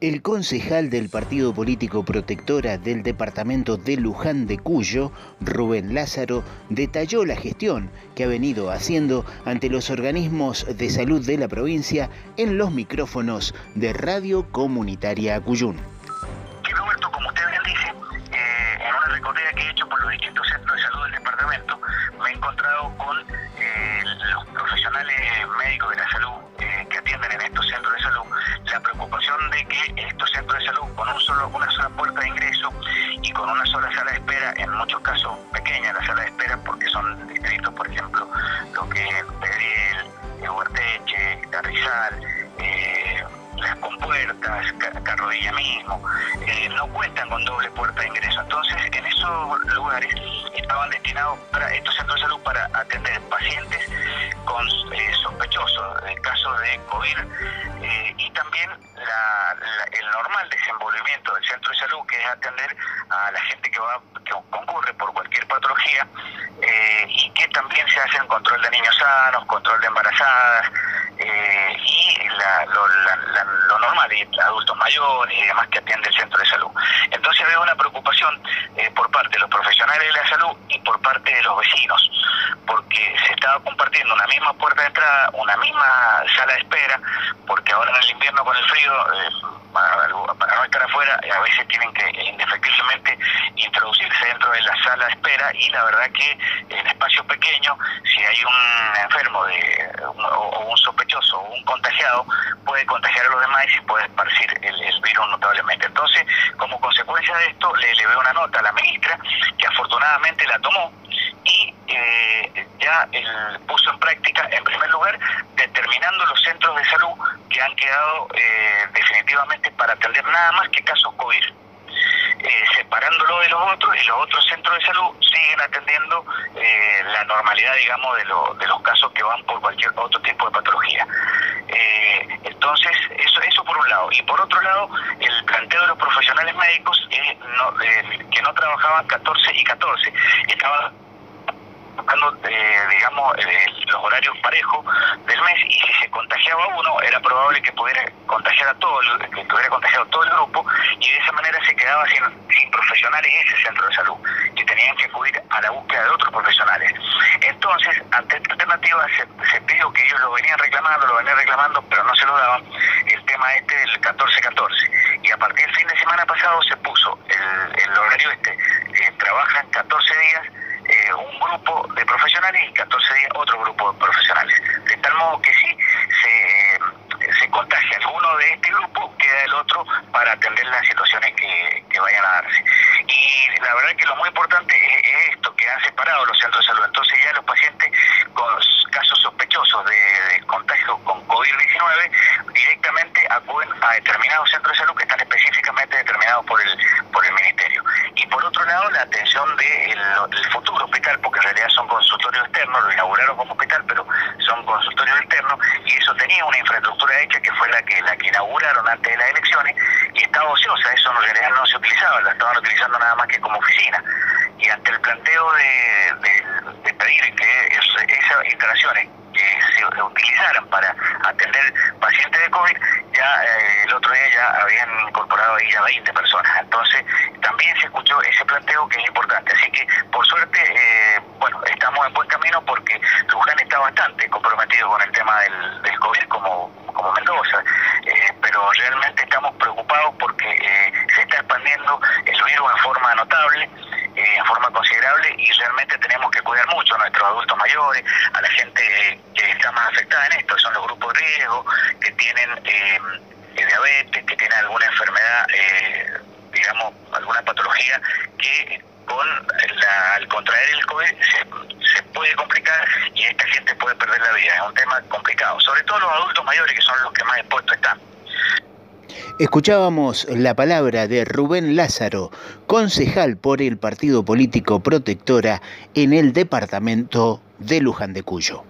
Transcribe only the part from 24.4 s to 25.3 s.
profesionales